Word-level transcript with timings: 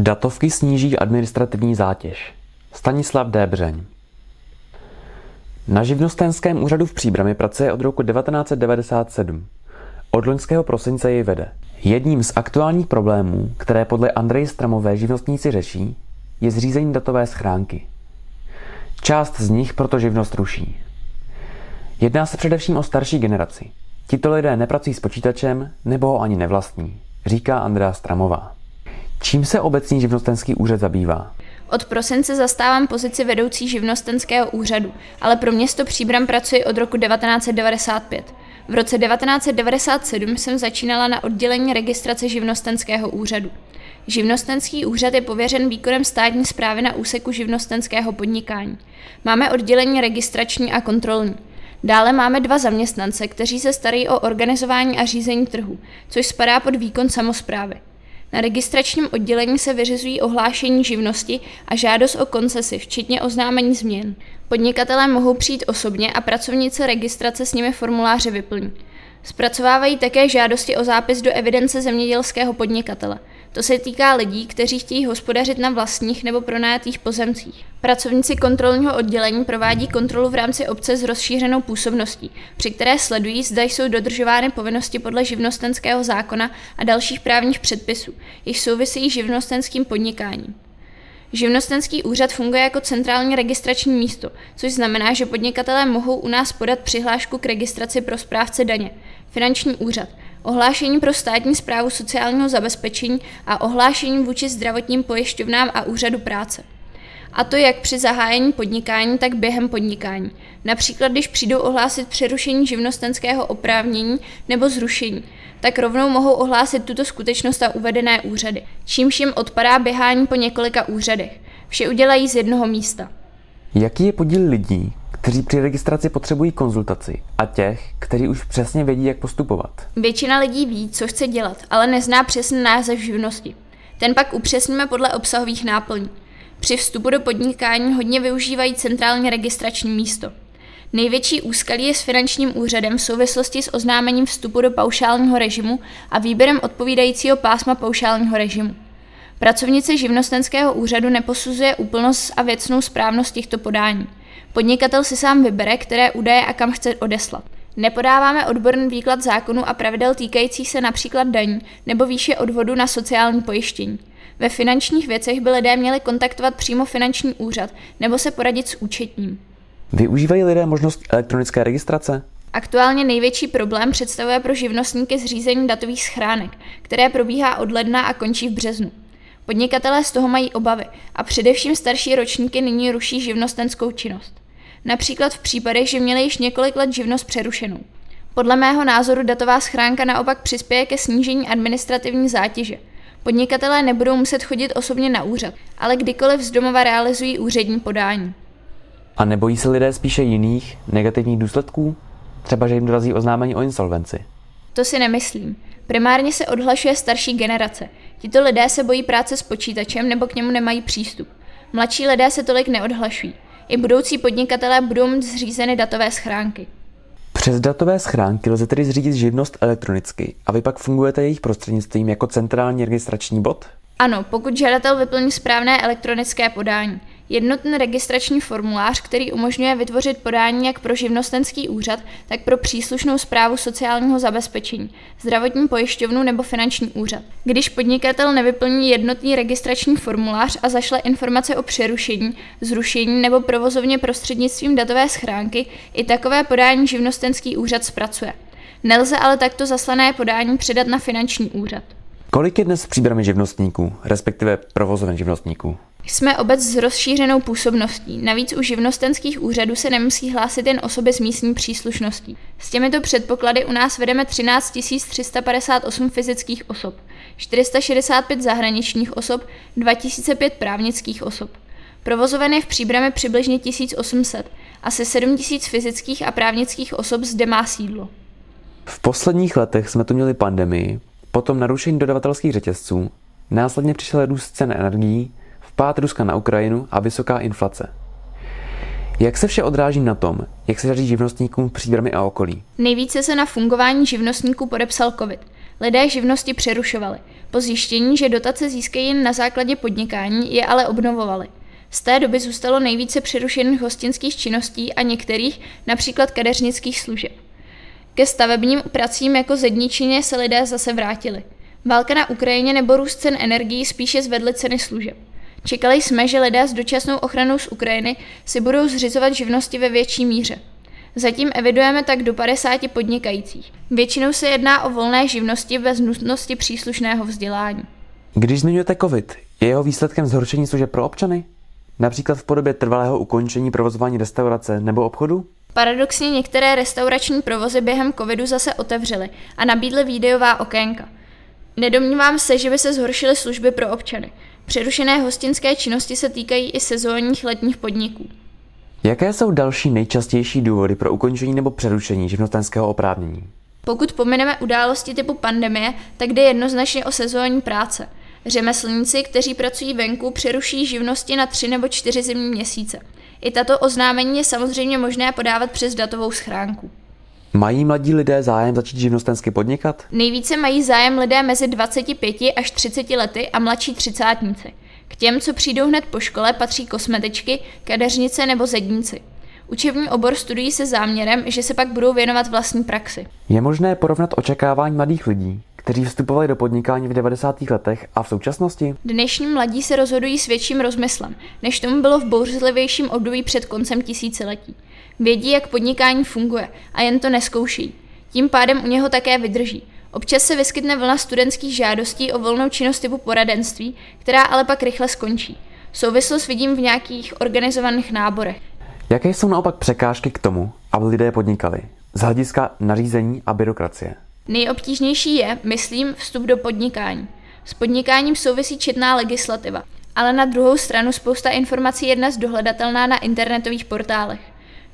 Datovky 0.00 0.50
sníží 0.50 0.98
administrativní 0.98 1.74
zátěž. 1.74 2.34
Stanislav 2.72 3.26
Débřeň. 3.26 3.82
Na 5.68 5.84
živnostenském 5.84 6.62
úřadu 6.62 6.86
v 6.86 6.94
Příbrami 6.94 7.34
pracuje 7.34 7.72
od 7.72 7.80
roku 7.80 8.02
1997. 8.02 9.46
Od 10.10 10.26
loňského 10.26 10.62
prosince 10.62 11.10
jej 11.10 11.22
vede. 11.22 11.48
Jedním 11.82 12.22
z 12.22 12.32
aktuálních 12.36 12.86
problémů, 12.86 13.54
které 13.56 13.84
podle 13.84 14.10
Andreje 14.10 14.46
Stramové 14.46 14.96
živnostníci 14.96 15.50
řeší, 15.50 15.96
je 16.40 16.50
zřízení 16.50 16.92
datové 16.92 17.26
schránky. 17.26 17.86
Část 19.00 19.40
z 19.40 19.50
nich 19.50 19.74
proto 19.74 19.98
živnost 19.98 20.34
ruší. 20.34 20.80
Jedná 22.00 22.26
se 22.26 22.36
především 22.36 22.76
o 22.76 22.82
starší 22.82 23.18
generaci. 23.18 23.70
Tito 24.06 24.32
lidé 24.32 24.56
nepracují 24.56 24.94
s 24.94 25.00
počítačem 25.00 25.70
nebo 25.84 26.06
ho 26.06 26.20
ani 26.20 26.36
nevlastní, 26.36 27.00
říká 27.26 27.58
Andrea 27.58 27.92
Stramová. 27.92 28.57
Čím 29.22 29.44
se 29.44 29.60
obecní 29.60 30.00
živnostenský 30.00 30.54
úřad 30.54 30.80
zabývá? 30.80 31.34
Od 31.70 31.84
prosince 31.84 32.36
zastávám 32.36 32.86
pozici 32.86 33.24
vedoucí 33.24 33.68
živnostenského 33.68 34.50
úřadu, 34.50 34.92
ale 35.20 35.36
pro 35.36 35.52
město 35.52 35.84
Příbram 35.84 36.26
pracuji 36.26 36.64
od 36.64 36.78
roku 36.78 36.96
1995. 36.96 38.34
V 38.68 38.74
roce 38.74 38.98
1997 38.98 40.36
jsem 40.36 40.58
začínala 40.58 41.08
na 41.08 41.24
oddělení 41.24 41.72
registrace 41.72 42.28
živnostenského 42.28 43.10
úřadu. 43.10 43.50
Živnostenský 44.06 44.86
úřad 44.86 45.14
je 45.14 45.20
pověřen 45.20 45.68
výkonem 45.68 46.04
státní 46.04 46.44
zprávy 46.44 46.82
na 46.82 46.94
úseku 46.94 47.32
živnostenského 47.32 48.12
podnikání. 48.12 48.78
Máme 49.24 49.50
oddělení 49.50 50.00
registrační 50.00 50.72
a 50.72 50.80
kontrolní. 50.80 51.36
Dále 51.84 52.12
máme 52.12 52.40
dva 52.40 52.58
zaměstnance, 52.58 53.28
kteří 53.28 53.60
se 53.60 53.72
starají 53.72 54.08
o 54.08 54.20
organizování 54.20 54.98
a 54.98 55.04
řízení 55.04 55.46
trhu, 55.46 55.78
což 56.08 56.26
spadá 56.26 56.60
pod 56.60 56.76
výkon 56.76 57.08
samozprávy. 57.08 57.80
Na 58.32 58.40
registračním 58.40 59.08
oddělení 59.12 59.58
se 59.58 59.74
vyřizují 59.74 60.20
ohlášení 60.20 60.84
živnosti 60.84 61.40
a 61.68 61.76
žádost 61.76 62.14
o 62.14 62.26
koncesi, 62.26 62.78
včetně 62.78 63.22
oznámení 63.22 63.74
změn. 63.74 64.14
Podnikatelé 64.48 65.08
mohou 65.08 65.34
přijít 65.34 65.64
osobně 65.66 66.12
a 66.12 66.20
pracovnice 66.20 66.86
registrace 66.86 67.46
s 67.46 67.54
nimi 67.54 67.72
formuláře 67.72 68.30
vyplní. 68.30 68.72
Zpracovávají 69.22 69.96
také 69.96 70.28
žádosti 70.28 70.76
o 70.76 70.84
zápis 70.84 71.22
do 71.22 71.30
evidence 71.32 71.82
zemědělského 71.82 72.52
podnikatele. 72.52 73.18
To 73.52 73.62
se 73.62 73.78
týká 73.78 74.14
lidí, 74.14 74.46
kteří 74.46 74.78
chtějí 74.78 75.06
hospodařit 75.06 75.58
na 75.58 75.70
vlastních 75.70 76.24
nebo 76.24 76.40
pronajatých 76.40 76.98
pozemcích. 76.98 77.64
Pracovníci 77.80 78.36
kontrolního 78.36 78.96
oddělení 78.96 79.44
provádí 79.44 79.88
kontrolu 79.88 80.28
v 80.28 80.34
rámci 80.34 80.68
obce 80.68 80.96
s 80.96 81.02
rozšířenou 81.02 81.60
působností, 81.60 82.30
při 82.56 82.70
které 82.70 82.98
sledují, 82.98 83.42
zda 83.42 83.62
jsou 83.62 83.88
dodržovány 83.88 84.50
povinnosti 84.50 84.98
podle 84.98 85.24
živnostenského 85.24 86.04
zákona 86.04 86.50
a 86.78 86.84
dalších 86.84 87.20
právních 87.20 87.58
předpisů, 87.58 88.14
jež 88.46 88.60
souvisejí 88.60 89.10
živnostenským 89.10 89.84
podnikáním. 89.84 90.54
Živnostenský 91.32 92.02
úřad 92.02 92.32
funguje 92.32 92.62
jako 92.62 92.80
centrální 92.80 93.36
registrační 93.36 93.92
místo, 93.92 94.30
což 94.56 94.72
znamená, 94.72 95.12
že 95.12 95.26
podnikatelé 95.26 95.86
mohou 95.86 96.16
u 96.16 96.28
nás 96.28 96.52
podat 96.52 96.78
přihlášku 96.78 97.38
k 97.38 97.46
registraci 97.46 98.00
pro 98.00 98.18
správce 98.18 98.64
daně, 98.64 98.90
finanční 99.30 99.76
úřad, 99.76 100.08
ohlášení 100.48 101.00
pro 101.00 101.14
státní 101.14 101.54
zprávu 101.54 101.90
sociálního 101.90 102.48
zabezpečení 102.48 103.20
a 103.46 103.60
ohlášení 103.60 104.24
vůči 104.24 104.48
zdravotním 104.48 105.02
pojišťovnám 105.02 105.70
a 105.74 105.82
úřadu 105.82 106.18
práce. 106.18 106.62
A 107.32 107.44
to 107.44 107.56
jak 107.56 107.76
při 107.76 107.98
zahájení 107.98 108.52
podnikání, 108.52 109.18
tak 109.18 109.34
během 109.34 109.68
podnikání. 109.68 110.30
Například, 110.64 111.12
když 111.12 111.26
přijdou 111.26 111.58
ohlásit 111.58 112.08
přerušení 112.08 112.66
živnostenského 112.66 113.46
oprávnění 113.46 114.18
nebo 114.48 114.68
zrušení, 114.68 115.24
tak 115.60 115.78
rovnou 115.78 116.08
mohou 116.08 116.32
ohlásit 116.32 116.84
tuto 116.84 117.04
skutečnost 117.04 117.62
a 117.62 117.74
uvedené 117.74 118.20
úřady, 118.20 118.62
čímž 118.84 119.20
jim 119.20 119.32
odpadá 119.36 119.78
běhání 119.78 120.26
po 120.26 120.34
několika 120.34 120.88
úřadech. 120.88 121.40
Vše 121.68 121.88
udělají 121.88 122.28
z 122.28 122.34
jednoho 122.34 122.66
místa. 122.66 123.17
Jaký 123.74 124.06
je 124.06 124.12
podíl 124.12 124.50
lidí, 124.50 124.92
kteří 125.10 125.42
při 125.42 125.60
registraci 125.60 126.08
potřebují 126.08 126.52
konzultaci 126.52 127.22
a 127.38 127.46
těch, 127.46 127.90
kteří 127.98 128.28
už 128.28 128.44
přesně 128.44 128.84
vědí, 128.84 129.04
jak 129.04 129.16
postupovat? 129.16 129.70
Většina 129.96 130.38
lidí 130.38 130.66
ví, 130.66 130.88
co 130.88 131.06
chce 131.06 131.26
dělat, 131.26 131.56
ale 131.70 131.86
nezná 131.86 132.24
přesný 132.24 132.62
název 132.62 132.98
živnosti. 132.98 133.54
Ten 133.98 134.14
pak 134.14 134.34
upřesníme 134.34 134.86
podle 134.86 135.14
obsahových 135.14 135.64
náplní. 135.64 136.10
Při 136.60 136.76
vstupu 136.76 137.10
do 137.10 137.20
podnikání 137.20 137.94
hodně 137.94 138.20
využívají 138.20 138.74
centrální 138.74 139.30
registrační 139.30 139.90
místo. 139.90 140.32
Největší 140.92 141.42
úskalí 141.42 141.86
je 141.86 141.94
s 141.94 142.02
finančním 142.02 142.58
úřadem 142.58 142.98
v 142.98 143.02
souvislosti 143.02 143.62
s 143.62 143.74
oznámením 143.74 144.26
vstupu 144.26 144.60
do 144.60 144.70
paušálního 144.70 145.38
režimu 145.38 145.80
a 146.10 146.18
výběrem 146.18 146.60
odpovídajícího 146.62 147.36
pásma 147.36 147.74
paušálního 147.74 148.38
režimu. 148.38 148.74
Pracovnice 149.38 149.96
živnostenského 149.96 150.74
úřadu 150.74 151.08
neposuzuje 151.08 151.76
úplnost 151.76 152.32
a 152.36 152.42
věcnou 152.42 152.80
správnost 152.80 153.34
těchto 153.34 153.58
podání. 153.58 154.06
Podnikatel 154.52 155.04
si 155.04 155.16
sám 155.16 155.44
vybere, 155.44 155.76
které 155.76 156.12
údaje 156.12 156.44
a 156.44 156.52
kam 156.52 156.72
chce 156.72 156.96
odeslat. 156.96 157.44
Nepodáváme 157.76 158.46
odborný 158.46 158.88
výklad 158.88 159.22
zákonu 159.22 159.68
a 159.68 159.74
pravidel 159.74 160.14
týkajících 160.14 160.70
se 160.70 160.80
například 160.80 161.28
daní 161.28 161.58
nebo 161.86 162.06
výše 162.06 162.36
odvodu 162.36 162.74
na 162.74 162.86
sociální 162.86 163.42
pojištění. 163.42 163.98
Ve 164.38 164.48
finančních 164.48 165.08
věcech 165.08 165.40
by 165.40 165.50
lidé 165.50 165.76
měli 165.76 166.00
kontaktovat 166.00 166.54
přímo 166.54 166.84
finanční 166.84 167.34
úřad 167.34 167.70
nebo 168.00 168.18
se 168.18 168.30
poradit 168.30 168.68
s 168.68 168.82
účetním. 168.82 169.40
Využívají 169.92 170.44
lidé 170.44 170.66
možnost 170.66 171.02
elektronické 171.10 171.64
registrace? 171.64 172.22
Aktuálně 172.52 173.04
největší 173.04 173.46
problém 173.46 173.90
představuje 173.90 174.40
pro 174.40 174.54
živnostníky 174.54 175.18
zřízení 175.18 175.66
datových 175.66 176.04
schránek, 176.04 176.50
které 176.82 177.08
probíhá 177.08 177.56
od 177.56 177.72
ledna 177.72 178.00
a 178.00 178.14
končí 178.14 178.48
v 178.48 178.52
březnu. 178.52 178.90
Podnikatelé 179.48 180.04
z 180.04 180.12
toho 180.12 180.28
mají 180.28 180.52
obavy 180.52 180.84
a 181.16 181.22
především 181.22 181.76
starší 181.76 182.14
ročníky 182.14 182.60
nyní 182.60 182.90
ruší 182.90 183.20
živnostenskou 183.20 183.90
činnost. 183.90 184.34
Například 184.84 185.34
v 185.34 185.38
případech, 185.38 185.90
že 185.90 186.00
měli 186.00 186.22
již 186.22 186.38
několik 186.38 186.76
let 186.76 186.92
živnost 186.92 187.24
přerušenou. 187.24 187.78
Podle 188.34 188.56
mého 188.56 188.84
názoru 188.84 189.22
datová 189.22 189.60
schránka 189.60 190.04
naopak 190.04 190.42
přispěje 190.42 190.86
ke 190.86 190.98
snížení 190.98 191.48
administrativní 191.48 192.28
zátěže. 192.28 192.78
Podnikatelé 193.22 193.82
nebudou 193.82 194.16
muset 194.16 194.44
chodit 194.44 194.72
osobně 194.76 195.10
na 195.10 195.22
úřad, 195.22 195.54
ale 195.78 195.96
kdykoliv 195.96 196.40
z 196.40 196.50
domova 196.50 196.84
realizují 196.84 197.38
úřední 197.38 197.80
podání. 197.80 198.34
A 199.16 199.24
nebojí 199.24 199.56
se 199.56 199.68
lidé 199.68 199.92
spíše 199.92 200.22
jiných 200.22 200.78
negativních 200.92 201.38
důsledků? 201.38 201.96
Třeba, 202.42 202.68
že 202.68 202.74
jim 202.74 202.86
dorazí 202.86 203.14
oznámení 203.14 203.54
o 203.54 203.62
insolvenci. 203.62 204.24
To 204.72 204.84
si 204.84 204.98
nemyslím. 204.98 205.56
Primárně 205.86 206.32
se 206.32 206.46
odhlašuje 206.46 206.96
starší 206.96 207.36
generace. 207.36 207.88
Tito 208.18 208.42
lidé 208.42 208.68
se 208.68 208.84
bojí 208.84 209.02
práce 209.02 209.36
s 209.36 209.42
počítačem 209.42 210.08
nebo 210.08 210.26
k 210.26 210.34
němu 210.34 210.50
nemají 210.50 210.82
přístup. 210.82 211.28
Mladší 211.72 212.06
lidé 212.06 212.30
se 212.30 212.42
tolik 212.42 212.68
neodhlašují. 212.68 213.34
I 213.68 213.76
budoucí 213.76 214.18
podnikatelé 214.18 214.80
budou 214.80 215.06
mít 215.06 215.22
zřízeny 215.22 215.76
datové 215.76 216.10
schránky. 216.10 216.66
Přes 217.32 217.60
datové 217.60 217.98
schránky 217.98 218.50
lze 218.50 218.66
tedy 218.66 218.84
zřídit 218.84 219.12
živnost 219.12 219.58
elektronicky 219.60 220.34
a 220.46 220.52
vy 220.52 220.62
pak 220.62 220.78
fungujete 220.78 221.22
jejich 221.22 221.40
prostřednictvím 221.40 222.08
jako 222.08 222.26
centrální 222.26 222.84
registrační 222.84 223.42
bod? 223.42 223.64
Ano, 223.98 224.24
pokud 224.30 224.56
žadatel 224.56 224.96
vyplní 224.96 225.30
správné 225.30 225.82
elektronické 225.82 226.48
podání. 226.48 227.00
Jednotný 227.28 227.78
registrační 227.78 228.40
formulář, 228.40 229.00
který 229.00 229.32
umožňuje 229.32 229.76
vytvořit 229.76 230.18
podání 230.18 230.66
jak 230.66 230.78
pro 230.78 230.94
živnostenský 230.94 231.68
úřad, 231.68 232.00
tak 232.28 232.40
pro 232.40 232.56
příslušnou 232.56 233.18
zprávu 233.18 233.56
sociálního 233.56 234.18
zabezpečení, 234.18 234.90
zdravotní 235.20 235.68
pojišťovnu 235.68 236.22
nebo 236.22 236.42
finanční 236.42 236.88
úřad. 236.88 237.22
Když 237.44 237.68
podnikatel 237.68 238.32
nevyplní 238.32 238.90
jednotný 238.90 239.36
registrační 239.36 239.96
formulář 239.96 240.58
a 240.62 240.68
zašle 240.68 240.98
informace 240.98 241.56
o 241.56 241.62
přerušení, 241.62 242.36
zrušení 242.60 243.22
nebo 243.22 243.40
provozovně 243.40 243.98
prostřednictvím 243.98 244.76
datové 244.76 245.08
schránky, 245.08 245.66
i 245.94 246.04
takové 246.04 246.44
podání 246.44 246.86
živnostenský 246.86 247.56
úřad 247.56 247.84
zpracuje. 247.84 248.32
Nelze 248.84 249.16
ale 249.16 249.36
takto 249.36 249.66
zaslané 249.66 250.12
podání 250.12 250.58
předat 250.58 250.86
na 250.86 250.98
finanční 250.98 251.50
úřad. 251.50 251.82
Kolik 252.30 252.58
je 252.58 252.64
dnes 252.64 252.86
příbramy 252.86 253.24
živnostníků, 253.24 253.92
respektive 254.04 254.58
provozoven 254.72 255.16
živnostníků? 255.16 255.76
Jsme 256.06 256.38
obec 256.38 256.60
s 256.60 256.76
rozšířenou 256.76 257.40
působností. 257.40 258.18
Navíc 258.22 258.52
u 258.52 258.62
živnostenských 258.62 259.42
úřadů 259.42 259.76
se 259.76 259.90
nemusí 259.90 260.30
hlásit 260.30 260.66
jen 260.66 260.80
osoby 260.82 261.12
s 261.12 261.20
místní 261.20 261.54
příslušností. 261.54 262.36
S 262.58 262.70
těmito 262.70 263.00
předpoklady 263.00 263.64
u 263.64 263.72
nás 263.72 263.98
vedeme 263.98 264.24
13 264.24 264.78
358 265.10 266.10
fyzických 266.10 266.70
osob, 266.70 266.94
465 267.36 268.42
zahraničních 268.42 269.16
osob, 269.16 269.42
2005 269.76 270.52
právnických 270.52 271.22
osob. 271.22 271.50
Provozoven 272.02 272.52
je 272.52 272.62
v 272.62 272.66
příbrami 272.66 273.10
přibližně 273.10 273.58
1800, 273.58 274.50
asi 274.82 275.04
7000 275.04 275.66
fyzických 275.66 276.26
a 276.26 276.30
právnických 276.32 276.98
osob 276.98 277.24
zde 277.24 277.46
má 277.46 277.66
sídlo. 277.66 278.08
V 278.84 279.00
posledních 279.00 279.56
letech 279.56 279.88
jsme 279.88 280.04
tu 280.04 280.14
měli 280.14 280.34
pandemii, 280.34 281.00
potom 281.30 281.60
narušení 281.60 281.98
dodavatelských 281.98 282.52
řetězců, 282.52 283.10
následně 283.50 283.94
přišel 283.94 284.26
růst 284.26 284.50
cen 284.50 284.72
energií, 284.72 285.32
vpád 285.78 285.98
Ruska 285.98 286.24
na 286.24 286.36
Ukrajinu 286.36 286.88
a 286.90 287.00
vysoká 287.00 287.38
inflace. 287.38 287.94
Jak 289.20 289.36
se 289.36 289.46
vše 289.46 289.62
odráží 289.62 290.00
na 290.00 290.14
tom, 290.14 290.38
jak 290.66 290.80
se 290.80 290.88
daří 290.88 291.06
živnostníkům 291.06 291.68
v 291.68 291.72
příbrami 291.72 292.12
a 292.12 292.22
okolí? 292.22 292.62
Nejvíce 292.78 293.22
se 293.22 293.36
na 293.36 293.46
fungování 293.46 294.06
živnostníků 294.06 294.66
podepsal 294.66 295.12
COVID. 295.18 295.40
Lidé 295.80 296.08
živnosti 296.08 296.54
přerušovali. 296.54 297.18
Po 297.50 297.60
zjištění, 297.60 298.16
že 298.16 298.28
dotace 298.28 298.70
získají 298.70 299.06
jen 299.06 299.22
na 299.22 299.32
základě 299.32 299.76
podnikání, 299.76 300.54
je 300.54 300.66
ale 300.66 300.86
obnovovali. 300.86 301.48
Z 301.90 302.00
té 302.00 302.20
doby 302.20 302.40
zůstalo 302.40 302.80
nejvíce 302.80 303.20
přerušených 303.20 303.80
hostinských 303.80 304.36
činností 304.36 304.94
a 304.94 305.02
některých, 305.02 305.60
například 305.86 306.30
kadeřnických 306.30 307.00
služeb. 307.00 307.32
Ke 308.14 308.26
stavebním 308.26 308.82
pracím 308.92 309.36
jako 309.36 309.56
zedničině 309.56 310.22
se 310.22 310.36
lidé 310.36 310.66
zase 310.66 310.92
vrátili. 310.92 311.44
Válka 311.84 312.14
na 312.14 312.30
Ukrajině 312.30 312.72
nebo 312.72 312.96
růst 312.96 313.16
cen 313.16 313.36
energií 313.40 313.84
spíše 313.84 314.22
zvedly 314.22 314.54
ceny 314.54 314.78
služeb. 314.78 315.16
Čekali 315.68 316.02
jsme, 316.02 316.28
že 316.28 316.40
lidé 316.40 316.68
s 316.68 316.72
dočasnou 316.72 317.16
ochranou 317.16 317.58
z 317.58 317.68
Ukrajiny 317.68 318.16
si 318.44 318.60
budou 318.60 318.88
zřizovat 318.88 319.34
živnosti 319.34 319.78
ve 319.78 319.88
větší 319.88 320.26
míře. 320.26 320.58
Zatím 321.16 321.50
evidujeme 321.54 322.02
tak 322.02 322.22
do 322.22 322.34
50 322.34 322.80
podnikajících. 322.92 323.72
Většinou 323.90 324.32
se 324.32 324.48
jedná 324.48 324.84
o 324.84 324.90
volné 324.90 325.28
živnosti 325.28 325.78
bez 325.78 326.00
nutnosti 326.00 326.56
příslušného 326.56 327.24
vzdělání. 327.24 327.82
Když 328.34 328.60
zmiňujete 328.60 328.96
COVID, 328.96 329.34
je 329.60 329.68
jeho 329.68 329.82
výsledkem 329.82 330.26
zhoršení 330.26 330.66
služeb 330.66 330.90
pro 330.90 331.04
občany? 331.04 331.44
Například 331.98 332.38
v 332.38 332.44
podobě 332.44 332.74
trvalého 332.74 333.18
ukončení 333.18 333.70
provozování 333.70 334.18
restaurace 334.18 334.80
nebo 334.80 335.04
obchodu? 335.04 335.46
Paradoxně 335.72 336.30
některé 336.30 336.74
restaurační 336.74 337.42
provozy 337.42 337.80
během 337.80 338.12
covidu 338.12 338.46
zase 338.46 338.74
otevřely 338.74 339.30
a 339.56 339.64
nabídly 339.64 340.04
výdejová 340.04 340.60
okénka. 340.60 341.08
Nedomnívám 341.76 342.38
se, 342.38 342.58
že 342.58 342.70
by 342.70 342.78
se 342.78 342.92
zhoršily 342.92 343.36
služby 343.36 343.70
pro 343.70 343.88
občany. 343.88 344.32
Přerušené 344.68 345.18
hostinské 345.18 345.76
činnosti 345.76 346.16
se 346.16 346.28
týkají 346.28 346.70
i 346.70 346.80
sezónních 346.80 347.44
letních 347.44 347.76
podniků. 347.76 348.28
Jaké 349.04 349.32
jsou 349.32 349.50
další 349.50 349.90
nejčastější 349.90 350.60
důvody 350.60 350.94
pro 350.94 351.12
ukončení 351.12 351.54
nebo 351.54 351.70
přerušení 351.70 352.28
živnostenského 352.28 352.88
oprávnění? 352.88 353.44
Pokud 353.84 354.12
pomineme 354.12 354.58
události 354.58 355.14
typu 355.14 355.34
pandemie, 355.34 355.94
tak 356.16 356.32
jde 356.32 356.42
jednoznačně 356.42 357.04
o 357.04 357.12
sezónní 357.12 357.60
práce. 357.60 358.08
Řemeslníci, 358.46 359.22
kteří 359.22 359.54
pracují 359.54 359.94
venku, 359.94 360.30
přeruší 360.30 360.86
živnosti 360.86 361.36
na 361.36 361.46
tři 361.46 361.68
nebo 361.68 361.88
čtyři 361.88 362.22
zimní 362.22 362.48
měsíce. 362.50 363.00
I 363.40 363.50
tato 363.50 363.78
oznámení 363.78 364.38
je 364.38 364.44
samozřejmě 364.44 364.98
možné 364.98 365.32
podávat 365.32 365.70
přes 365.70 365.94
datovou 365.94 366.30
schránku. 366.30 366.90
Mají 367.52 367.84
mladí 367.84 368.14
lidé 368.14 368.42
zájem 368.42 368.74
začít 368.74 368.98
živnostensky 368.98 369.50
podnikat? 369.50 370.04
Nejvíce 370.12 370.56
mají 370.56 370.82
zájem 370.82 371.18
lidé 371.18 371.42
mezi 371.42 371.68
25 371.68 372.36
až 372.56 372.70
30 372.70 373.10
lety 373.10 373.48
a 373.48 373.58
mladší 373.58 373.94
třicátníci. 373.94 374.72
K 375.08 375.16
těm, 375.16 375.40
co 375.40 375.52
přijdou 375.54 375.88
hned 375.88 376.04
po 376.04 376.20
škole, 376.20 376.52
patří 376.52 376.86
kosmetičky, 376.86 377.60
kadeřnice 377.84 378.46
nebo 378.46 378.66
zedníci. 378.66 379.20
Učební 379.68 380.08
obor 380.08 380.34
studují 380.34 380.72
se 380.72 380.86
záměrem, 380.86 381.42
že 381.46 381.62
se 381.62 381.74
pak 381.74 381.88
budou 381.88 382.12
věnovat 382.12 382.48
vlastní 382.48 382.84
praxi. 382.84 383.26
Je 383.48 383.60
možné 383.60 383.94
porovnat 383.94 384.34
očekávání 384.36 384.96
mladých 384.96 385.26
lidí, 385.26 385.60
kteří 385.76 386.04
vstupovali 386.04 386.48
do 386.48 386.56
podnikání 386.56 387.08
v 387.08 387.12
90. 387.12 387.62
letech 387.70 388.06
a 388.14 388.22
v 388.22 388.28
současnosti? 388.28 388.94
Dnešní 389.04 389.46
mladí 389.46 389.82
se 389.82 389.96
rozhodují 389.96 390.38
s 390.38 390.46
větším 390.46 390.80
rozmyslem, 390.80 391.34
než 391.62 391.80
tomu 391.80 392.02
bylo 392.02 392.18
v 392.20 392.24
bouřlivějším 392.24 393.10
období 393.10 393.42
před 393.42 393.64
koncem 393.64 394.02
tisíciletí. 394.02 394.76
Vědí, 395.20 395.50
jak 395.50 395.68
podnikání 395.68 396.24
funguje 396.24 396.68
a 396.94 397.02
jen 397.02 397.20
to 397.20 397.30
neskouší. 397.30 397.94
Tím 398.30 398.48
pádem 398.48 398.84
u 398.84 398.86
něho 398.86 399.08
také 399.08 399.38
vydrží. 399.38 399.82
Občas 400.12 400.42
se 400.42 400.56
vyskytne 400.56 400.96
vlna 400.96 401.18
studentských 401.18 401.76
žádostí 401.76 402.32
o 402.32 402.38
volnou 402.38 402.68
činnost 402.68 403.00
typu 403.00 403.18
poradenství, 403.18 403.96
která 404.18 404.42
ale 404.42 404.64
pak 404.64 404.82
rychle 404.82 405.08
skončí. 405.08 405.58
Souvislost 405.92 406.46
vidím 406.46 406.76
v 406.76 406.80
nějakých 406.80 407.40
organizovaných 407.40 408.12
náborech. 408.12 408.56
Jaké 409.10 409.28
jsou 409.28 409.48
naopak 409.48 409.74
překážky 409.74 410.30
k 410.30 410.38
tomu, 410.38 410.72
aby 410.92 411.06
lidé 411.06 411.32
podnikali? 411.32 411.80
Z 412.14 412.20
hlediska 412.20 412.74
nařízení 412.80 413.42
a 413.46 413.54
byrokracie. 413.54 414.14
Nejobtížnější 414.48 415.36
je, 415.36 415.58
myslím, 415.64 416.14
vstup 416.14 416.42
do 416.42 416.56
podnikání. 416.56 417.28
S 417.64 417.74
podnikáním 417.74 418.36
souvisí 418.36 418.78
četná 418.78 419.16
legislativa, 419.16 419.82
ale 420.16 420.32
na 420.32 420.44
druhou 420.44 420.76
stranu 420.76 421.12
spousta 421.12 421.50
informací 421.50 422.08
je 422.08 422.16
dnes 422.16 422.36
dohledatelná 422.36 423.06
na 423.06 423.18
internetových 423.18 423.84
portálech. 423.84 424.40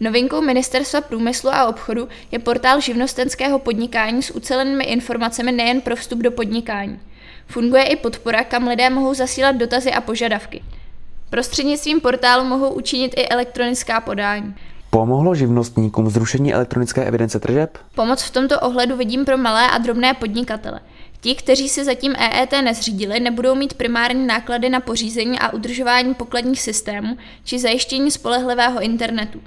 Novinkou 0.01 0.41
Ministerstva 0.41 1.01
průmyslu 1.01 1.51
a 1.51 1.67
obchodu 1.67 2.09
je 2.33 2.39
portál 2.39 2.81
živnostenského 2.81 3.59
podnikání 3.59 4.23
s 4.23 4.31
ucelenými 4.31 4.85
informacemi 4.85 5.53
nejen 5.53 5.81
pro 5.81 5.97
vstup 5.97 6.19
do 6.19 6.31
podnikání. 6.31 7.01
Funguje 7.47 7.85
i 7.85 7.97
podpora, 7.97 8.45
kam 8.45 8.69
lidé 8.69 8.91
mohou 8.91 9.15
zasílat 9.15 9.57
dotazy 9.57 9.93
a 9.93 10.01
požadavky. 10.01 10.63
Prostřednictvím 11.31 12.01
portálu 12.01 12.45
mohou 12.45 12.69
učinit 12.69 13.15
i 13.17 13.29
elektronická 13.29 14.01
podání. 14.01 14.55
Pomohlo 14.91 15.35
živnostníkům 15.35 16.11
zrušení 16.11 16.55
elektronické 16.55 17.05
evidence 17.05 17.41
tržeb? 17.41 17.79
Pomoc 17.95 18.23
v 18.23 18.31
tomto 18.31 18.61
ohledu 18.61 18.97
vidím 18.97 19.25
pro 19.25 19.39
malé 19.39 19.71
a 19.71 19.79
drobné 19.79 20.15
podnikatele. 20.15 20.81
Ti, 21.21 21.35
kteří 21.35 21.69
se 21.69 21.85
zatím 21.85 22.15
EET 22.19 22.53
nezřídili, 22.53 23.21
nebudou 23.21 23.55
mít 23.55 23.75
primární 23.75 24.27
náklady 24.27 24.69
na 24.69 24.81
pořízení 24.81 25.39
a 25.39 25.53
udržování 25.53 26.15
pokladních 26.15 26.61
systémů 26.61 27.17
či 27.45 27.59
zajištění 27.59 28.11
spolehlivého 28.11 28.81
internetu. 28.81 29.41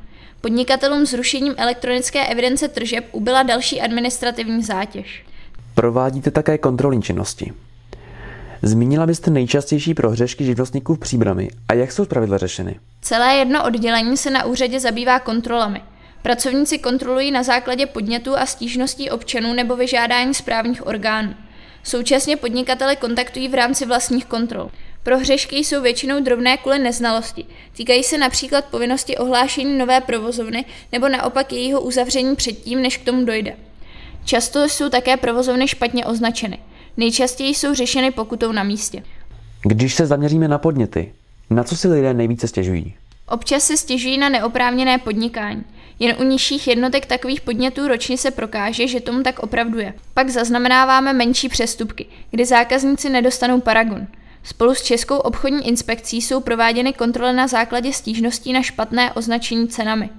Podnikatelům 0.48 1.06
zrušením 1.06 1.54
elektronické 1.58 2.28
evidence 2.28 2.68
tržeb 2.68 3.06
ubyla 3.12 3.44
další 3.44 3.82
administrativní 3.82 4.64
zátěž. 4.64 5.26
Provádíte 5.76 6.32
také 6.32 6.58
kontrolní 6.58 7.02
činnosti. 7.02 7.54
Zmínila 8.62 9.06
byste 9.06 9.32
nejčastější 9.32 9.94
prohřešky 9.94 10.46
živnostníků 10.46 10.96
v 10.96 11.00
příbrami 11.00 11.50
a 11.68 11.74
jak 11.74 11.92
jsou 11.92 12.06
zpravidla 12.06 12.38
řešeny? 12.38 12.80
Celé 13.02 13.36
jedno 13.36 13.66
oddělení 13.66 14.18
se 14.18 14.30
na 14.30 14.46
úřadě 14.46 14.80
zabývá 14.80 15.20
kontrolami. 15.20 15.82
Pracovníci 16.22 16.78
kontrolují 16.78 17.32
na 17.32 17.44
základě 17.44 17.86
podnětů 17.86 18.38
a 18.38 18.46
stížností 18.46 19.10
občanů 19.10 19.54
nebo 19.54 19.76
vyžádání 19.76 20.34
správních 20.34 20.88
orgánů. 20.88 21.34
Současně 21.84 22.38
podnikatele 22.38 22.96
kontaktují 22.96 23.48
v 23.48 23.54
rámci 23.54 23.86
vlastních 23.86 24.26
kontrol. 24.26 24.72
Prohřešky 25.08 25.56
jsou 25.56 25.82
většinou 25.82 26.24
drobné 26.24 26.58
kvůli 26.58 26.80
neznalosti. 26.80 27.46
Týkají 27.78 28.04
se 28.04 28.18
například 28.18 28.66
povinnosti 28.66 29.18
ohlášení 29.18 29.78
nové 29.78 30.02
provozovny 30.02 30.66
nebo 30.92 31.10
naopak 31.10 31.54
jejího 31.54 31.82
uzavření 31.82 32.36
předtím, 32.36 32.82
než 32.82 32.98
k 32.98 33.06
tomu 33.06 33.26
dojde. 33.26 33.56
Často 34.26 34.64
jsou 34.64 34.90
také 34.90 35.18
provozovny 35.18 35.68
špatně 35.68 36.06
označeny. 36.06 36.58
Nejčastěji 36.98 37.56
jsou 37.56 37.74
řešeny 37.74 38.12
pokutou 38.12 38.52
na 38.52 38.64
místě. 38.64 39.04
Když 39.62 39.94
se 39.94 40.06
zaměříme 40.06 40.48
na 40.48 40.58
podněty, 40.58 41.14
na 41.50 41.64
co 41.64 41.76
si 41.76 41.88
lidé 41.88 42.14
nejvíce 42.14 42.48
stěžují? 42.48 42.94
Občas 43.28 43.64
se 43.64 43.78
stěžují 43.78 44.18
na 44.18 44.30
neoprávněné 44.30 44.98
podnikání. 44.98 45.64
Jen 46.00 46.16
u 46.20 46.24
nižších 46.24 46.68
jednotek 46.68 47.06
takových 47.06 47.42
podnětů 47.42 47.88
ročně 47.88 48.18
se 48.18 48.32
prokáže, 48.32 48.88
že 48.88 49.00
tomu 49.00 49.24
tak 49.24 49.40
opravdu 49.40 49.80
je. 49.80 49.94
Pak 50.14 50.30
zaznamenáváme 50.30 51.14
menší 51.14 51.50
přestupky, 51.50 52.06
kdy 52.32 52.46
zákazníci 52.46 53.10
nedostanou 53.10 53.62
paragon. 53.62 54.08
Spolu 54.48 54.76
s 54.76 54.82
Českou 54.82 55.18
obchodní 55.18 55.68
inspekcí 55.68 56.22
jsou 56.22 56.40
prováděny 56.40 56.94
kontroly 56.94 57.34
na 57.34 57.48
základě 57.48 57.94
stížností 57.94 58.54
na 58.54 58.62
špatné 58.62 59.14
označení 59.14 59.68
cenami. 59.68 60.10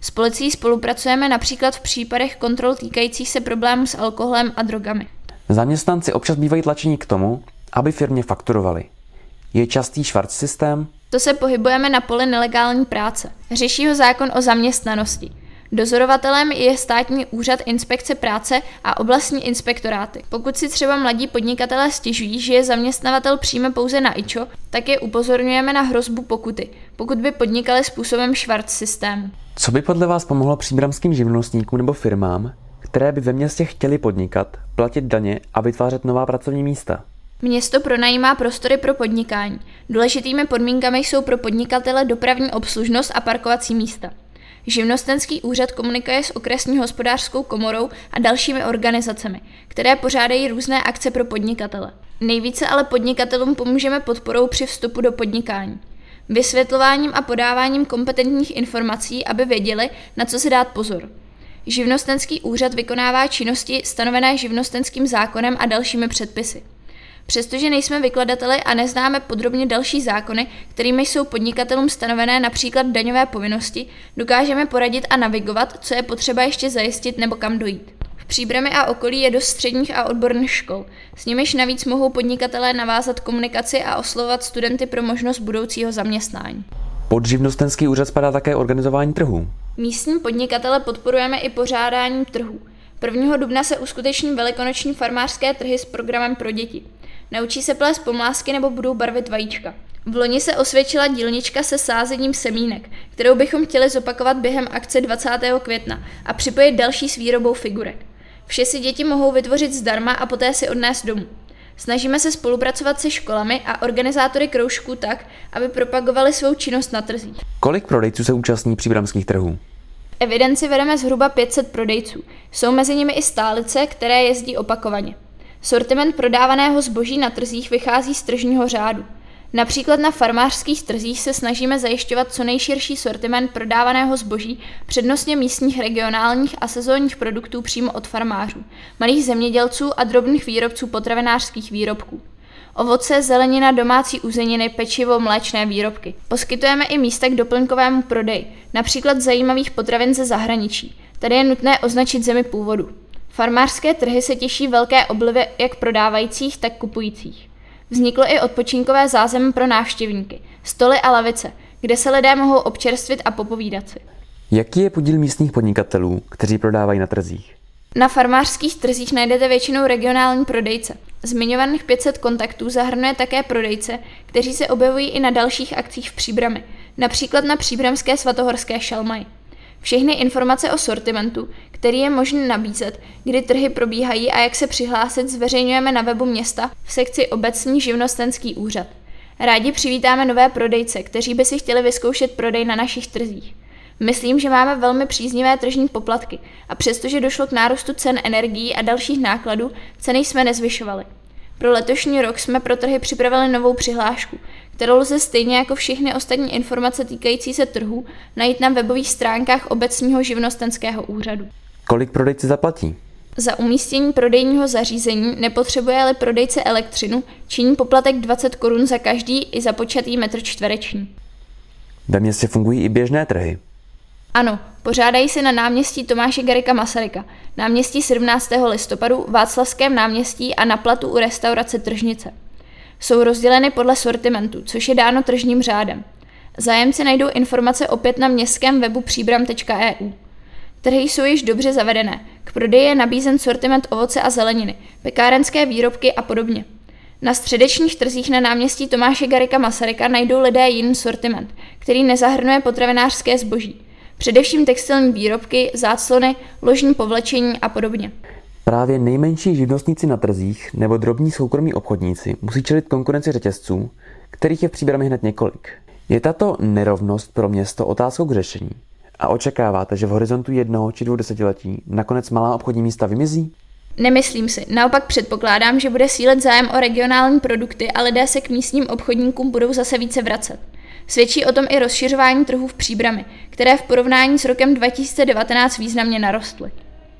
S 0.00 0.10
policií 0.10 0.50
spolupracujeme 0.50 1.28
například 1.28 1.76
v 1.76 1.80
případech 1.80 2.36
kontrol 2.36 2.74
týkajících 2.74 3.28
se 3.28 3.40
problémů 3.40 3.86
s 3.86 3.98
alkoholem 3.98 4.52
a 4.56 4.62
drogami. 4.62 5.06
Zaměstnanci 5.48 6.12
občas 6.12 6.36
bývají 6.36 6.62
tlačení 6.62 6.98
k 6.98 7.06
tomu, 7.06 7.44
aby 7.72 7.92
firmě 7.92 8.22
fakturovali. 8.22 8.84
Je 9.54 9.66
častý 9.66 10.04
švart 10.04 10.30
systém? 10.30 10.86
To 11.10 11.20
se 11.20 11.34
pohybujeme 11.34 11.90
na 11.90 12.00
poli 12.00 12.26
nelegální 12.26 12.84
práce. 12.84 13.32
Řeší 13.50 13.86
ho 13.86 13.94
zákon 13.94 14.30
o 14.36 14.42
zaměstnanosti. 14.42 15.30
Dozorovatelem 15.74 16.52
je 16.52 16.76
státní 16.76 17.26
úřad 17.26 17.60
inspekce 17.66 18.14
práce 18.14 18.62
a 18.84 19.00
oblastní 19.00 19.46
inspektoráty. 19.46 20.22
Pokud 20.28 20.56
si 20.56 20.68
třeba 20.68 20.96
mladí 20.96 21.26
podnikatelé 21.26 21.90
stěžují, 21.90 22.40
že 22.40 22.54
je 22.54 22.64
zaměstnavatel 22.64 23.38
přijme 23.38 23.70
pouze 23.70 24.00
na 24.00 24.18
IČO, 24.18 24.46
tak 24.70 24.88
je 24.88 25.00
upozorňujeme 25.00 25.72
na 25.72 25.80
hrozbu 25.80 26.22
pokuty, 26.22 26.68
pokud 26.96 27.18
by 27.18 27.32
podnikali 27.32 27.84
způsobem 27.84 28.34
švart 28.34 28.70
systému. 28.70 29.30
Co 29.56 29.70
by 29.70 29.82
podle 29.82 30.06
vás 30.06 30.24
pomohlo 30.24 30.56
příbramským 30.56 31.14
živnostníkům 31.14 31.78
nebo 31.78 31.92
firmám, 31.92 32.52
které 32.80 33.12
by 33.12 33.20
ve 33.20 33.32
městě 33.32 33.64
chtěli 33.64 33.98
podnikat, 33.98 34.56
platit 34.74 35.04
daně 35.04 35.40
a 35.54 35.60
vytvářet 35.60 36.04
nová 36.04 36.26
pracovní 36.26 36.62
místa? 36.62 37.04
Město 37.42 37.80
pronajímá 37.80 38.34
prostory 38.34 38.76
pro 38.76 38.94
podnikání. 38.94 39.60
Důležitými 39.90 40.44
podmínkami 40.46 40.98
jsou 40.98 41.22
pro 41.22 41.38
podnikatele 41.38 42.04
dopravní 42.04 42.50
obslužnost 42.50 43.12
a 43.14 43.20
parkovací 43.20 43.74
místa. 43.74 44.10
Živnostenský 44.66 45.42
úřad 45.42 45.72
komunikuje 45.72 46.22
s 46.22 46.36
okresní 46.36 46.78
hospodářskou 46.78 47.42
komorou 47.42 47.90
a 48.12 48.18
dalšími 48.18 48.64
organizacemi, 48.64 49.40
které 49.68 49.96
pořádají 49.96 50.48
různé 50.48 50.82
akce 50.82 51.10
pro 51.10 51.24
podnikatele. 51.24 51.92
Nejvíce 52.20 52.66
ale 52.66 52.84
podnikatelům 52.84 53.54
pomůžeme 53.54 54.00
podporou 54.00 54.46
při 54.46 54.66
vstupu 54.66 55.00
do 55.00 55.12
podnikání. 55.12 55.80
Vysvětlováním 56.28 57.10
a 57.14 57.22
podáváním 57.22 57.86
kompetentních 57.86 58.56
informací, 58.56 59.24
aby 59.24 59.44
věděli, 59.44 59.90
na 60.16 60.24
co 60.24 60.38
si 60.38 60.50
dát 60.50 60.68
pozor. 60.68 61.08
Živnostenský 61.66 62.40
úřad 62.40 62.74
vykonává 62.74 63.26
činnosti 63.26 63.82
stanovené 63.84 64.38
živnostenským 64.38 65.06
zákonem 65.06 65.56
a 65.58 65.66
dalšími 65.66 66.08
předpisy. 66.08 66.62
Přestože 67.26 67.70
nejsme 67.70 68.00
vykladateli 68.00 68.62
a 68.62 68.74
neznáme 68.74 69.20
podrobně 69.20 69.66
další 69.66 70.00
zákony, 70.00 70.46
kterými 70.70 71.02
jsou 71.02 71.24
podnikatelům 71.24 71.88
stanovené 71.88 72.40
například 72.40 72.86
daňové 72.86 73.26
povinnosti, 73.26 73.86
dokážeme 74.16 74.66
poradit 74.66 75.06
a 75.10 75.16
navigovat, 75.16 75.78
co 75.80 75.94
je 75.94 76.02
potřeba 76.02 76.42
ještě 76.42 76.70
zajistit 76.70 77.18
nebo 77.18 77.36
kam 77.36 77.58
dojít 77.58 77.94
Příbramy 78.26 78.70
a 78.70 78.86
okolí 78.86 79.20
je 79.20 79.30
dost 79.30 79.44
středních 79.44 79.96
a 79.96 80.04
odborných 80.04 80.50
škol. 80.50 80.86
S 81.16 81.26
nimiž 81.26 81.54
navíc 81.54 81.84
mohou 81.84 82.10
podnikatelé 82.10 82.72
navázat 82.72 83.20
komunikaci 83.20 83.82
a 83.82 83.96
oslovovat 83.96 84.42
studenty 84.42 84.86
pro 84.86 85.02
možnost 85.02 85.38
budoucího 85.38 85.92
zaměstnání. 85.92 86.64
Pod 87.08 87.26
živnostenský 87.26 87.88
úřad 87.88 88.08
spadá 88.08 88.32
také 88.32 88.56
organizování 88.56 89.12
trhů. 89.12 89.48
Místní 89.76 90.18
podnikatele 90.18 90.80
podporujeme 90.80 91.38
i 91.38 91.50
pořádáním 91.50 92.24
trhů. 92.24 92.60
1. 93.04 93.36
dubna 93.36 93.64
se 93.64 93.78
uskuteční 93.78 94.34
velikonoční 94.34 94.94
farmářské 94.94 95.54
trhy 95.54 95.78
s 95.78 95.84
programem 95.84 96.36
pro 96.36 96.50
děti. 96.50 96.82
Naučí 97.34 97.62
se 97.62 97.74
plést 97.74 98.04
pomlásky 98.04 98.52
nebo 98.52 98.70
budou 98.70 98.94
barvit 98.94 99.28
vajíčka. 99.28 99.74
V 100.06 100.16
loni 100.16 100.40
se 100.40 100.56
osvědčila 100.56 101.06
dílnička 101.06 101.62
se 101.62 101.78
sázením 101.78 102.34
semínek, 102.34 102.90
kterou 103.10 103.34
bychom 103.34 103.66
chtěli 103.66 103.90
zopakovat 103.90 104.36
během 104.36 104.66
akce 104.70 105.00
20. 105.00 105.30
května 105.62 106.02
a 106.26 106.32
připojit 106.32 106.72
další 106.72 107.08
s 107.08 107.16
výrobou 107.16 107.52
figurek. 107.52 107.96
Vše 108.46 108.64
si 108.64 108.78
děti 108.78 109.04
mohou 109.04 109.32
vytvořit 109.32 109.72
zdarma 109.72 110.12
a 110.12 110.26
poté 110.26 110.54
si 110.54 110.68
odnést 110.68 111.06
domů. 111.06 111.26
Snažíme 111.76 112.20
se 112.20 112.32
spolupracovat 112.32 113.00
se 113.00 113.10
školami 113.10 113.60
a 113.66 113.82
organizátory 113.82 114.48
kroužků 114.48 114.96
tak, 114.96 115.26
aby 115.52 115.68
propagovali 115.68 116.32
svou 116.32 116.54
činnost 116.54 116.92
na 116.92 117.02
trzích. 117.02 117.36
Kolik 117.60 117.86
prodejců 117.86 118.24
se 118.24 118.32
účastní 118.32 118.76
příbramských 118.76 119.26
trhů? 119.26 119.58
Evidenci 120.20 120.68
vedeme 120.68 120.98
zhruba 120.98 121.28
500 121.28 121.72
prodejců. 121.72 122.24
Jsou 122.52 122.72
mezi 122.72 122.94
nimi 122.94 123.12
i 123.12 123.22
stálice, 123.22 123.86
které 123.86 124.22
jezdí 124.22 124.56
opakovaně. 124.56 125.14
Sortiment 125.64 126.16
prodávaného 126.16 126.82
zboží 126.82 127.18
na 127.18 127.30
trzích 127.30 127.70
vychází 127.70 128.14
z 128.14 128.22
tržního 128.22 128.68
řádu. 128.68 129.04
Například 129.52 130.00
na 130.00 130.10
farmářských 130.10 130.82
trzích 130.82 131.20
se 131.20 131.34
snažíme 131.34 131.78
zajišťovat 131.78 132.32
co 132.32 132.44
nejširší 132.44 132.96
sortiment 132.96 133.50
prodávaného 133.50 134.16
zboží, 134.16 134.60
přednostně 134.86 135.36
místních, 135.36 135.80
regionálních 135.80 136.54
a 136.60 136.68
sezónních 136.68 137.16
produktů 137.16 137.62
přímo 137.62 137.92
od 137.92 138.06
farmářů, 138.06 138.64
malých 139.00 139.24
zemědělců 139.24 140.00
a 140.00 140.04
drobných 140.04 140.46
výrobců 140.46 140.86
potravinářských 140.86 141.70
výrobků. 141.70 142.20
Ovoce, 142.76 143.22
zelenina, 143.22 143.72
domácí 143.72 144.20
uzeniny, 144.20 144.68
pečivo, 144.68 145.20
mléčné 145.20 145.66
výrobky. 145.66 146.14
Poskytujeme 146.28 146.84
i 146.84 146.98
místa 146.98 147.28
k 147.28 147.34
doplňkovému 147.34 148.02
prodeji, 148.02 148.56
například 148.74 149.20
zajímavých 149.20 149.70
potravin 149.70 150.14
ze 150.14 150.24
zahraničí. 150.24 150.98
Tady 151.18 151.34
je 151.34 151.44
nutné 151.44 151.78
označit 151.78 152.24
zemi 152.24 152.42
původu. 152.42 153.03
Farmářské 153.34 153.94
trhy 153.94 154.22
se 154.22 154.36
těší 154.36 154.68
velké 154.68 155.06
oblivě 155.06 155.48
jak 155.58 155.76
prodávajících, 155.76 156.56
tak 156.56 156.72
kupujících. 156.72 157.50
Vzniklo 157.90 158.24
i 158.32 158.40
odpočinkové 158.40 159.08
zázemí 159.08 159.52
pro 159.52 159.66
návštěvníky, 159.66 160.40
stoly 160.62 161.00
a 161.00 161.10
lavice, 161.10 161.52
kde 161.80 161.96
se 161.96 162.10
lidé 162.10 162.36
mohou 162.36 162.58
občerstvit 162.58 163.22
a 163.24 163.30
popovídat 163.30 163.88
si. 163.88 164.00
Jaký 164.50 164.80
je 164.80 164.90
podíl 164.90 165.18
místních 165.18 165.52
podnikatelů, 165.52 166.22
kteří 166.30 166.58
prodávají 166.58 166.98
na 166.98 167.06
trzích? 167.06 167.54
Na 167.96 168.08
farmářských 168.08 168.76
trzích 168.76 169.12
najdete 169.12 169.48
většinou 169.48 169.86
regionální 169.86 170.44
prodejce. 170.44 170.96
Zmiňovaných 171.22 171.84
500 171.84 172.18
kontaktů 172.18 172.70
zahrnuje 172.70 173.14
také 173.14 173.42
prodejce, 173.42 173.98
kteří 174.26 174.52
se 174.52 174.68
objevují 174.68 175.08
i 175.08 175.20
na 175.20 175.30
dalších 175.30 175.78
akcích 175.78 176.10
v 176.10 176.16
Příbrami, 176.16 176.64
například 176.96 177.44
na 177.44 177.56
Příbramské 177.56 178.16
svatohorské 178.16 178.80
šalmaj. 178.80 179.26
Všechny 179.84 180.12
informace 180.12 180.72
o 180.72 180.78
sortimentu, 180.78 181.48
který 181.70 181.98
je 181.98 182.10
možné 182.10 182.46
nabízet, 182.46 183.00
kdy 183.24 183.42
trhy 183.42 183.68
probíhají 183.68 184.30
a 184.30 184.40
jak 184.40 184.54
se 184.54 184.66
přihlásit, 184.66 185.28
zveřejňujeme 185.28 185.92
na 185.92 186.02
webu 186.02 186.24
města 186.24 186.70
v 186.84 186.92
sekci 186.92 187.26
Obecní 187.26 187.80
živnostenský 187.80 188.54
úřad. 188.54 188.86
Rádi 189.38 189.72
přivítáme 189.72 190.24
nové 190.24 190.48
prodejce, 190.48 191.02
kteří 191.02 191.34
by 191.34 191.44
si 191.44 191.58
chtěli 191.58 191.82
vyzkoušet 191.82 192.30
prodej 192.30 192.64
na 192.64 192.76
našich 192.76 193.06
trzích. 193.06 193.54
Myslím, 194.00 194.40
že 194.40 194.50
máme 194.50 194.76
velmi 194.76 195.06
příznivé 195.06 195.56
tržní 195.56 195.88
poplatky 195.88 196.38
a 196.68 196.74
přestože 196.74 197.20
došlo 197.20 197.46
k 197.46 197.52
nárůstu 197.52 197.92
cen 197.94 198.20
energií 198.24 198.74
a 198.74 198.82
dalších 198.82 199.20
nákladů, 199.20 199.70
ceny 199.98 200.18
jsme 200.18 200.44
nezvyšovali. 200.44 201.04
Pro 201.58 201.70
letošní 201.70 202.22
rok 202.22 202.38
jsme 202.38 202.60
pro 202.60 202.76
trhy 202.76 202.98
připravili 202.98 203.48
novou 203.48 203.74
přihlášku, 203.74 204.38
kterou 204.76 204.98
lze 204.98 205.18
stejně 205.18 205.56
jako 205.56 205.74
všechny 205.74 206.14
ostatní 206.14 206.54
informace 206.54 207.04
týkající 207.04 207.54
se 207.54 207.66
trhu 207.66 208.04
najít 208.36 208.60
na 208.60 208.68
webových 208.68 209.08
stránkách 209.08 209.66
obecního 209.66 210.22
živnostenského 210.22 211.02
úřadu. 211.02 211.46
Kolik 211.86 212.10
prodejci 212.10 212.46
zaplatí? 212.46 212.96
Za 213.36 213.58
umístění 213.58 214.12
prodejního 214.12 214.68
zařízení 214.68 215.36
nepotřebuje-li 215.40 216.14
prodejce 216.14 216.62
elektřinu, 216.62 217.24
činí 217.48 217.76
poplatek 217.76 218.16
20 218.16 218.56
korun 218.56 218.86
za 218.86 218.98
každý 218.98 219.42
i 219.42 219.60
za 219.60 219.72
počatý 219.72 220.16
metr 220.16 220.42
čtvereční. 220.42 221.14
Ve 222.08 222.20
městě 222.20 222.46
fungují 222.46 222.84
i 222.84 222.88
běžné 222.88 223.26
trhy. 223.26 223.58
Ano, 224.34 224.58
pořádají 224.82 225.28
se 225.28 225.42
na 225.42 225.52
náměstí 225.52 226.04
Tomáše 226.04 226.42
Garika 226.42 226.72
Masaryka, 226.72 227.24
náměstí 227.56 228.02
17. 228.02 228.52
listopadu, 228.68 229.24
Václavském 229.28 229.94
náměstí 229.94 230.54
a 230.54 230.64
na 230.64 230.76
platu 230.76 231.08
u 231.08 231.18
restaurace 231.18 231.78
Tržnice. 231.78 232.34
Jsou 233.00 233.24
rozděleny 233.24 233.70
podle 233.70 233.96
sortimentu, 233.96 234.62
což 234.62 234.88
je 234.88 234.94
dáno 234.94 235.22
tržním 235.22 235.62
řádem. 235.62 236.04
Zájemci 236.58 237.04
najdou 237.04 237.28
informace 237.34 237.88
opět 237.88 238.18
na 238.18 238.28
městském 238.28 238.80
webu 238.80 239.00
příbram.eu. 239.00 240.12
Trhy 240.80 240.98
jsou 240.98 241.24
již 241.24 241.42
dobře 241.42 241.72
zavedené. 241.72 242.26
K 242.44 242.52
prodeji 242.52 242.84
je 242.84 242.94
nabízen 242.94 243.38
sortiment 243.38 243.86
ovoce 243.90 244.20
a 244.20 244.30
zeleniny, 244.30 244.74
pekárenské 245.02 245.66
výrobky 245.66 246.12
a 246.12 246.22
podobně. 246.22 246.64
Na 247.22 247.34
středečních 247.34 247.96
trzích 247.96 248.30
na 248.30 248.40
náměstí 248.40 248.88
Tomáše 248.88 249.26
Garika 249.26 249.58
Masaryka 249.58 250.08
najdou 250.08 250.40
lidé 250.40 250.68
jiný 250.68 250.94
sortiment, 250.94 251.54
který 251.78 252.02
nezahrnuje 252.02 252.60
potravinářské 252.60 253.38
zboží. 253.38 253.83
Především 254.24 254.66
textilní 254.66 255.12
výrobky, 255.12 255.70
záclony, 255.74 256.36
ložní 256.62 256.94
povlečení 256.94 257.58
a 257.58 257.68
podobně. 257.68 258.12
Právě 258.64 258.98
nejmenší 258.98 259.56
živnostníci 259.56 260.06
na 260.06 260.16
trzích 260.16 260.74
nebo 260.74 260.96
drobní 260.96 261.30
soukromí 261.30 261.74
obchodníci 261.74 262.36
musí 262.42 262.62
čelit 262.62 262.88
konkurenci 262.88 263.32
řetězců, 263.32 263.90
kterých 264.30 264.62
je 264.62 264.68
v 264.68 264.72
příbrami 264.72 265.06
hned 265.06 265.22
několik. 265.22 265.68
Je 266.08 266.20
tato 266.20 266.56
nerovnost 266.60 267.34
pro 267.34 267.48
město 267.48 267.86
otázkou 267.86 268.24
k 268.24 268.32
řešení? 268.32 268.70
A 269.18 269.28
očekáváte, 269.28 269.96
že 269.96 270.06
v 270.06 270.10
horizontu 270.10 270.52
jednoho 270.52 270.92
či 270.92 271.04
dvou 271.04 271.16
desetiletí 271.16 271.82
nakonec 271.86 272.30
malá 272.30 272.54
obchodní 272.54 272.82
místa 272.82 273.06
vymizí? 273.06 273.52
Nemyslím 273.96 274.48
si. 274.48 274.66
Naopak 274.74 275.06
předpokládám, 275.06 275.80
že 275.80 275.90
bude 275.90 276.08
sílet 276.08 276.42
zájem 276.42 276.68
o 276.76 276.80
regionální 276.80 277.40
produkty 277.40 277.90
a 277.90 278.02
lidé 278.02 278.26
se 278.26 278.40
k 278.40 278.50
místním 278.50 278.86
obchodníkům 278.86 279.50
budou 279.50 279.72
zase 279.72 279.98
více 279.98 280.22
vracet. 280.22 280.60
Svědčí 281.06 281.44
o 281.44 281.52
tom 281.52 281.66
i 281.70 281.78
rozšiřování 281.78 282.44
trhů 282.44 282.66
v 282.66 282.74
příbrami, 282.74 283.24
které 283.50 283.76
v 283.76 283.82
porovnání 283.82 284.38
s 284.38 284.44
rokem 284.44 284.74
2019 284.74 285.78
významně 285.78 286.18
narostly. 286.18 286.70